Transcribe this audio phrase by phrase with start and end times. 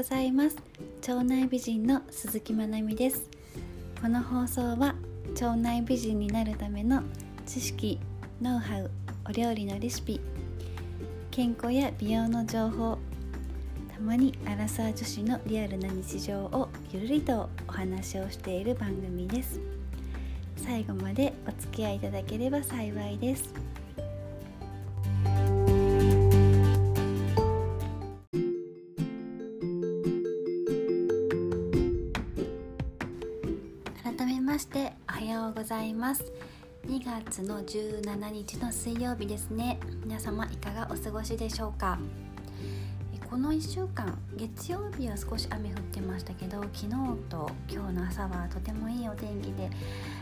[0.00, 0.56] ございます。
[1.06, 3.28] 腸内美人の鈴木まなみです。
[4.00, 4.94] この放送は
[5.34, 7.02] 腸内美人になるための
[7.44, 8.00] 知識
[8.40, 8.90] ノウハウ
[9.28, 10.18] お料理のレシピ
[11.30, 12.96] 健康や美容の情報
[13.94, 19.60] たまにアラサー女子のリアルな日常をゆるりとお話をしている番組です。
[20.56, 23.52] 最後までお付き合いいただければ幸いです。
[37.18, 41.98] 月の17日の水曜日ですね皆様いかがお過ごしでしょうか
[43.28, 46.88] この1週間月曜日は少し雨降ってましたけど昨日
[47.28, 49.68] と今日の朝はとてもいいお天気で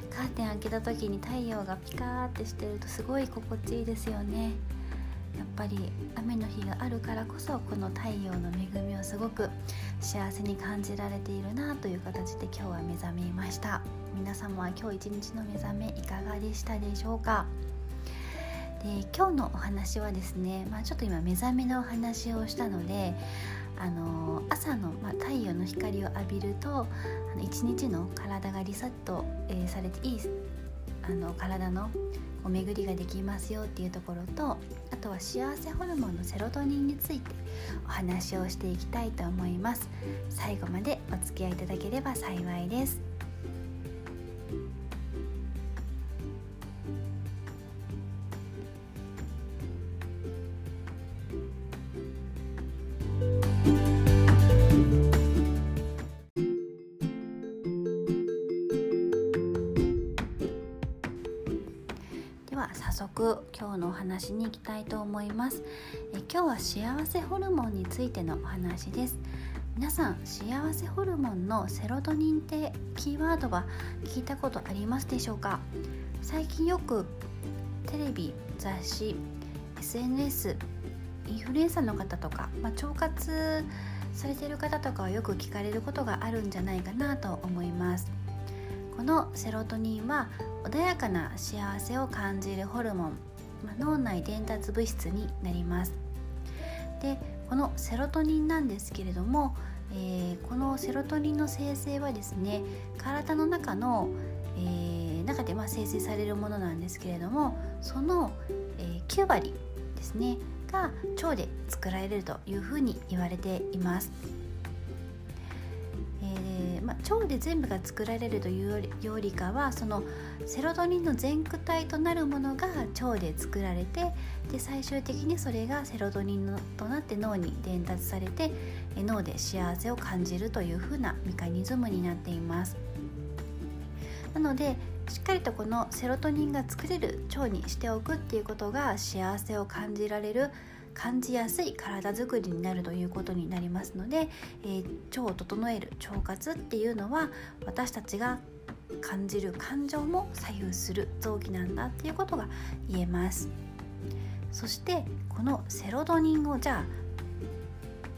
[0.09, 4.52] カーテン開けた時に太陽がピカーってしてるとすごい心地いいですよね
[5.36, 9.50] やっぱり雨の日があるからこそこの太陽の恵みをすごく
[10.01, 13.83] 幸せに感じられているなという形で今日は目覚めました。
[14.15, 17.47] 皆様は今日一日の目覚めいかがでしたでしょうか？
[18.83, 23.13] で今日のお話はですね、まあ、ちょっと今目覚めのお話をしたので
[23.77, 26.87] あの朝の、まあ、太陽の光を浴びるとあ
[27.37, 30.21] の一日の体がリセット、えー、されていい
[31.03, 31.91] あの体の
[32.44, 34.56] お巡りができますよっていうところと
[34.91, 37.34] あとは幸せホルモンのセロトニンについて
[37.86, 39.89] お話をしていきたいと思います。
[40.28, 43.28] 最後までお付き合いいただければ幸いです。
[63.19, 65.64] 今日のお話に行きたいと思います。
[66.14, 66.58] え今日は
[66.97, 69.19] 幸せホルモンについてのお話です。
[69.77, 73.67] 皆さん幸せホルモンのセロトニンってキーワードは
[74.05, 75.58] 聞いたことありますでしょうか？
[76.23, 77.05] 最近よく
[77.86, 79.17] テレビ雑誌
[79.80, 80.57] SNS
[81.27, 83.64] インフルエンサーの方とか、まあ、腸活
[84.12, 88.07] されている方とかはよく聞かれることがあるんじゃないかなと思います。
[88.98, 90.29] このセロトニンは
[90.64, 93.13] 穏やかな幸せを感じるホルモン、
[93.64, 95.95] まあ、脳内伝達物質になります
[97.01, 97.17] で
[97.48, 99.55] このセロトニンなんですけれども、
[99.92, 102.61] えー、このセロトニンの生成はですね
[102.98, 104.08] 体の中の、
[104.57, 108.33] えー、中でま生成されるものなんですけれどもその、
[108.79, 109.55] えー、9割
[109.95, 110.39] ですね
[110.73, 110.91] が
[111.23, 114.11] 腸で作られるというふうに言われています。
[117.03, 120.03] 腸で全部が作られるというよりかはその
[120.47, 122.67] セロトニンの全躯体となるものが
[123.01, 124.13] 腸で作られて
[124.51, 128.50] で最終的にそれがセロトニンとなって脳に伝達されて
[128.97, 132.76] 脳で幸せを感じるというふうなメカニズムになっています。
[134.35, 134.76] なので
[135.08, 140.50] しっかりとこのセロトニンが作れる腸にしておくっていうことが幸せを感じられる
[140.99, 144.29] 感じやすい体づくりになるということになりますので、
[144.64, 147.31] えー、腸を整える腸活っていうのは
[147.64, 148.41] 私たちが
[149.00, 152.49] 感じる感情も左右する臓器なんだっていうことが
[152.88, 153.49] 言えます。
[154.50, 156.85] そしてこのセロトニンをじゃあ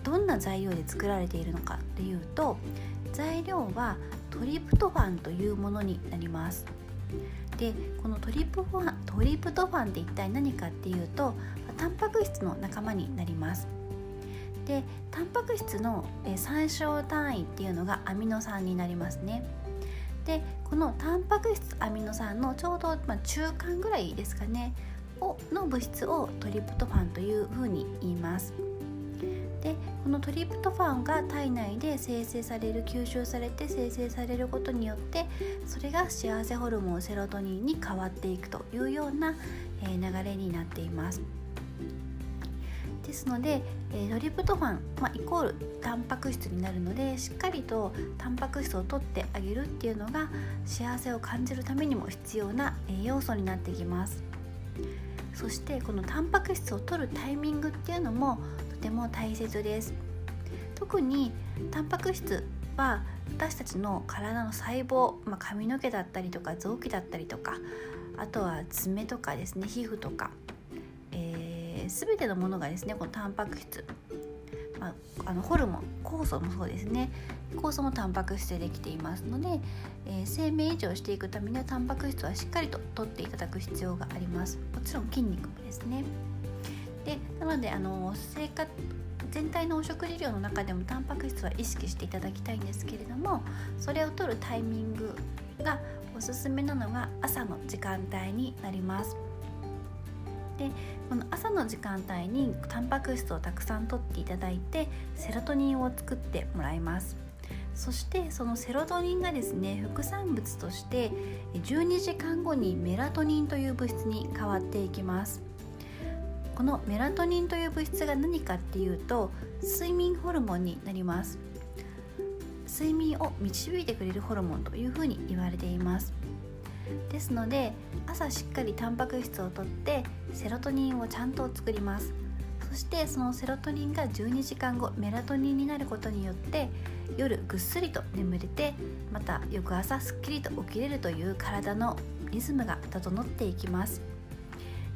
[0.03, 2.57] どんな材料で作られているのかっていうと
[3.13, 3.99] 材料は
[4.31, 6.65] トリプトファンというものになります。
[7.56, 11.34] でこのトリプファントリプトファンって一体何かっていうと
[11.76, 13.66] タンパク質の仲間になります。
[14.66, 16.04] でタンパク質の
[16.37, 19.43] 参照単位っていうのがアミノ酸になりますね。
[20.25, 24.75] でこのタンパク質アミノ酸のちょうど、ま、中間ぐらいですかね
[25.21, 28.53] をの物質をトリプトファンというふうに言います。
[29.62, 35.26] でこのトリプトファンが体内で生成される吸収されて生成されることによって
[35.66, 39.34] それが幸せホルモンセロトニンに変わっていくというような、
[39.82, 41.21] え流れになっています。
[43.07, 43.62] ですので、
[43.92, 50.28] えトリプトファン、まあ、イコールタンパク質になるのでしっかりとタンパク質を取ってあげるっていうのが
[50.65, 54.22] 幸せを感じるためにも必要な栄養素になってきます。
[55.34, 58.39] そしてこのタンパク質を取るタイミングっていうのも
[58.80, 59.92] ても大切です。
[60.74, 61.32] 特に
[61.71, 62.47] タンパク質
[62.77, 63.03] は
[63.36, 67.53] 私たちの体の細胞、まあ、髪の毛だったりとか臓器だったりとか
[68.16, 70.30] あとは爪とかですね皮膚とか、
[71.12, 73.84] えー、全てのものがですねこのタンパク質、
[74.78, 74.94] まあ、
[75.27, 77.10] あのホルモン酵素もそうですね。
[77.56, 79.60] 酵素もタンパク質でできていますので、
[80.06, 84.59] えー、生命維持をしていくためにはタンパク質はしっかりと取っていただく必要があります。
[84.74, 86.04] もちろん筋肉もですね。
[87.05, 88.71] でなのであの生活
[89.31, 93.43] 全体のお食事量の中でもタンパク質は意識していただきたいんですけれども
[93.79, 95.15] それを取るタイミング
[95.63, 95.79] が
[96.17, 99.17] おすすめなのが朝の時間帯になります。
[100.59, 100.71] で
[101.09, 107.17] この朝の時間帯にタンパク質をたくさんとっていただいてセロトニンを作ってもらいます
[107.75, 111.11] そしてそのセロトニンがですね副産物として
[111.55, 115.43] 12時間後にメラトニンという物質に変わっていきます
[116.55, 119.31] このメラトニンという物質が何かっていうと
[119.63, 121.39] 睡眠ホルモンになります。
[122.67, 126.13] 睡眠を導いてくれるホルモンというふうに言われています。
[127.11, 127.73] ですので
[128.07, 130.03] 朝しっかりタンパク質をとって
[130.33, 132.13] セロトニンをちゃんと作ります。
[132.71, 136.71] そしてそのセロトニンが12時間後メラトニンになることによって
[137.17, 138.75] 夜ぐっすりと眠れて
[139.13, 141.97] また翌朝すっきりと起きれるという体の
[142.31, 144.01] リズムが整っていきます。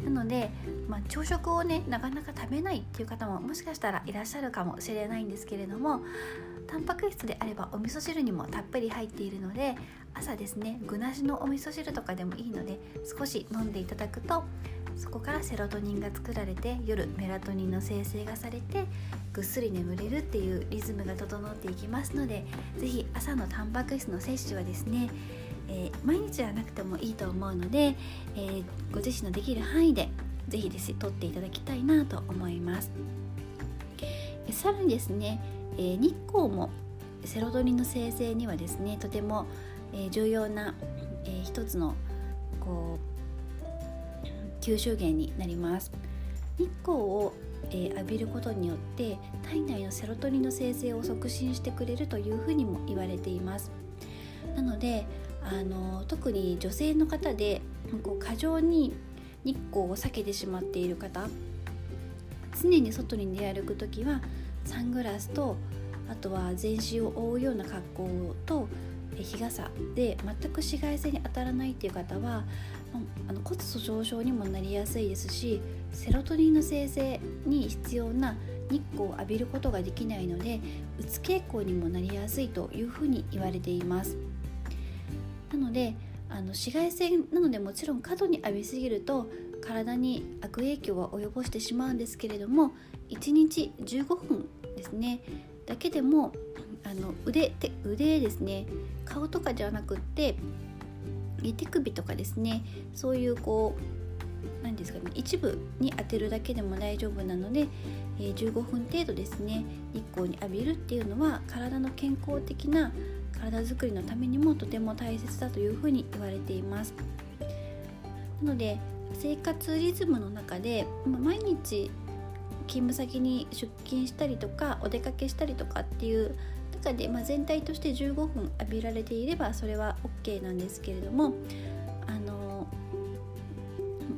[0.05, 0.51] なので、
[0.89, 6.03] まあ、朝食をねなかなか食べないっていう方ももしかしたらいらっしゃるかもしれないんですけれども
[6.67, 9.75] タンパク質であればお味噌汁にもたっぷり入っているので
[10.15, 12.79] 朝ですね具なしのお味噌汁とかでもいいので
[13.19, 14.45] 少し飲んでいただくと
[14.97, 18.87] そこからセロトニンが作られて夜メラトニンの生成がされて
[19.33, 22.45] ぐっすり眠れるっていうリズムが整っていきますので
[22.79, 25.11] 是非朝のタンパク質の摂取はですね、
[25.69, 27.95] えー、毎日はなくてもいいと思うので、
[28.37, 30.09] えー、ご自身のできる範囲で
[30.49, 32.91] 是非です取っていただきたいなと思います。
[34.51, 35.41] さらにですね、
[35.77, 36.71] えー、日光も
[37.25, 39.47] セロトニンの生成にはですねとても
[39.95, 40.75] え、重要な、
[41.25, 41.95] えー、一つの
[42.61, 42.99] こ
[44.21, 45.93] う吸収源になります
[46.59, 47.33] 日光を、
[47.71, 53.71] え、浴びることによって体内のセロトニンの生成を促進してくれるというふうにも言われています
[54.57, 55.07] なので
[55.45, 57.61] あの特に女性の方で
[58.03, 58.95] こう過剰に
[59.45, 61.29] 日光を避けてしまっている方
[62.61, 64.21] 常に外に出歩く時は
[64.65, 65.57] サングラスと
[66.11, 68.69] あとは全身を覆うような格好と
[69.17, 72.45] 日傘で全く紫外線に当たらないっていう方は
[73.29, 75.61] あの骨粗しょう症にもなりやすいですし
[75.93, 78.37] セロトニンの生成に必要な
[78.71, 80.61] 日光を浴びることができないので
[80.99, 84.17] うつ傾向にもなりやすいというふうに言われています。
[85.55, 85.95] なので
[86.29, 89.29] あの紫外線なのでもちろん過度に浴びすぎると
[89.61, 92.73] 体に悪影響は及ぼしてしまうんですけれども
[93.11, 95.21] 1日15分ですね
[95.67, 96.33] だけでも
[96.83, 98.67] あの腕手腕ですね
[99.05, 100.37] 顔とかじゃなくって
[101.57, 102.65] 手首とかですね
[102.95, 107.69] そういうこう何ですかね一部に当てるだけでも大丈夫なので、
[108.19, 112.93] え、15分程度ですね日光に浴びるっていうのは体の健康的な
[113.41, 116.95] 体づくりのためにもとても大切だというふうに言われています。
[118.43, 118.79] なので
[119.13, 121.91] 生活リズムの中で毎日
[122.67, 126.37] 勤務先に出勤したりとかお出かけしたりとかっていう
[126.73, 131.35] 中で、まあ、全体として15分浴びられていればそれは OK なんですけれども
[132.07, 132.67] あの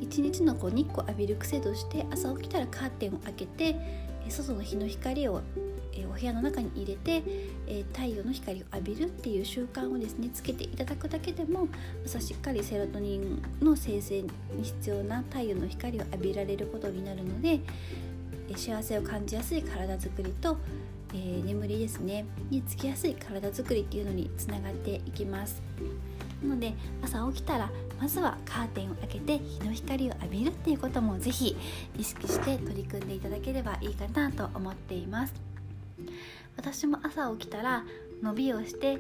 [0.01, 3.77] 一日のこう日光浴びる癖として朝起きたらカーテンを開けて
[4.29, 5.43] 外の日の光を
[6.09, 7.23] お部屋の中に入れて
[7.67, 11.69] え太陽の光を浴びるっていう習慣をですねつけていただくだけでも
[12.05, 14.31] 朝しっかりセロトニンの生成に
[14.63, 17.61] 必要な太陽の光を浴びられることになるので
[18.49, 20.57] え幸せを感じやすい体づくりと
[21.15, 25.63] えー、眠りですねにつきやすい体づくりっていうのにつながっていきます。
[26.43, 31.57] なので朝起きたらまずはカーテンを開けて日の光を浴びるっていうこともぜひ
[31.99, 35.56] 意識して取り組んでいただければいいかなと思っています。
[36.57, 37.85] 私も朝起きたら
[38.23, 38.99] 伸びをして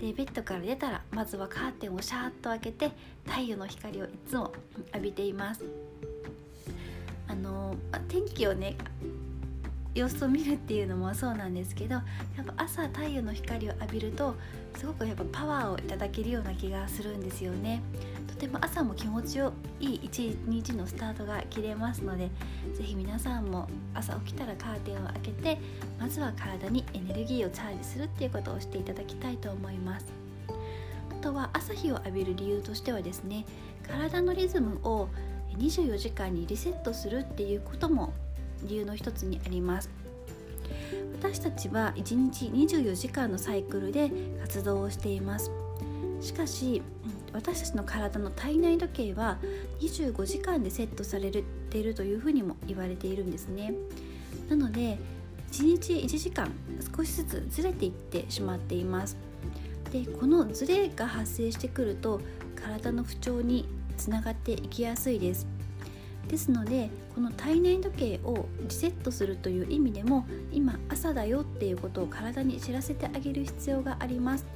[0.00, 2.92] でベッドから出たらまずはカーテンをシャーッと開けて
[3.26, 4.52] 太陽の光をいつも
[4.92, 5.64] 浴びています。
[7.26, 7.76] あの
[8.08, 8.76] 天気をね
[9.94, 12.02] 様子を見るっていうのもそうなんですけどや
[12.42, 14.34] っぱ朝太陽の光を浴びると
[14.76, 17.80] すごくやっぱパワーをいただけるような気がするんですよね。
[18.44, 22.30] ても朝も気持ちよいい一日のスタートが切れますので
[22.74, 25.58] 是非皆さんも朝起きたらカーテンを開けて
[25.98, 30.06] まずは体にエネルギーをチャージするっていうことをしていただきたいと思います。
[31.10, 33.46] あとは朝日を浴びる理由としてはですね
[33.88, 35.08] 体のリズムを
[35.56, 38.12] 24時間にリセットするっていうことも
[38.64, 39.88] 理由の一つにあります。
[41.18, 44.10] 私たちは1日24時間のサイクルで
[44.42, 45.50] 活動をしています。
[46.20, 46.82] しかし
[47.34, 49.38] 私たちの体の体内時計は
[49.80, 53.74] 25時間でセットされているというふうにも言われているんですね。
[54.48, 54.98] なので
[55.50, 56.50] 1日1時間
[56.96, 59.16] 少しずつずれていってしまっています。
[59.92, 62.20] でこのズレが発生してくると
[62.54, 65.46] 体の不調につながっていきやすいです。
[66.28, 74.46] ですのでこの体内時計をリセットするという意味でも今朝だよっていうことを体に知らせてあげる必要があります。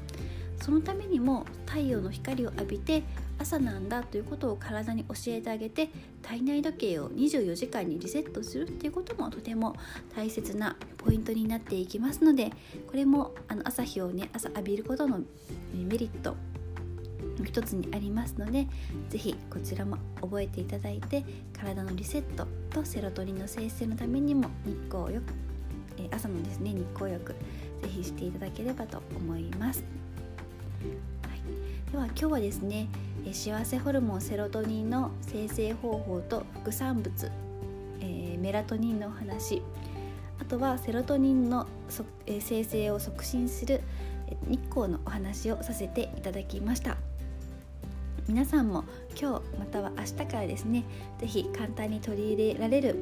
[0.69, 3.03] そのためにも太陽の光を浴びて
[3.39, 5.89] 朝なんだということを体に教えてあげて
[6.21, 9.75] 体内時計を24時間にリセットするっていうこともとても
[10.15, 12.51] 大切なポイントになっていきますので
[12.87, 15.21] これもあの朝日をね朝浴びることの
[15.73, 16.37] メリット
[17.39, 18.67] の一つにありますので
[19.09, 21.25] 是非こちらも覚えていただいて
[21.59, 25.33] 体のリセットとセロトニンの生成のためにも日光浴
[25.97, 27.35] え朝のですね日光浴
[27.81, 29.83] 是非していただければと思います。
[30.79, 32.89] はい、では今日はですね
[33.33, 37.31] 幸せホルモンセロトニンの生成方法と副産物、
[38.01, 39.63] えー、メラトニンのお話。
[40.41, 41.67] あとはセロトニンの、
[42.27, 43.81] えー、生成を促進する
[44.47, 46.97] 日光のお話をさせていただきました。
[48.29, 48.85] 皆さんも
[49.21, 50.85] 今日または明日からですね
[51.19, 52.97] 是非簡単に取り入れられる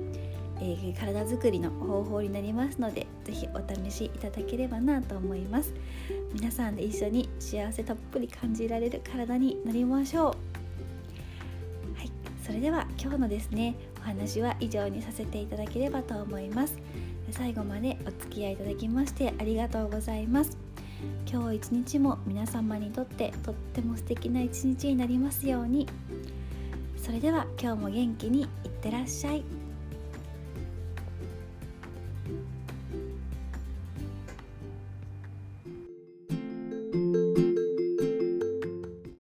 [0.61, 5.75] えー、体づくりの方法になりますので是非お試しいただければなと思います。
[6.33, 10.25] 皆さんで一緒に幸せたっぷり感じられる体になりましょう。
[11.99, 12.11] はい
[12.45, 16.79] それでは今日のですねお話は以上にさせていただければと思います。
[17.31, 20.57] 最後までお付き合いいただきましてありがとうございます。
[21.31, 25.87] 今日一日も皆様にとってとっても素敵な一日になりますように。
[26.97, 29.45] それでは今日も元気にいってらっしゃい。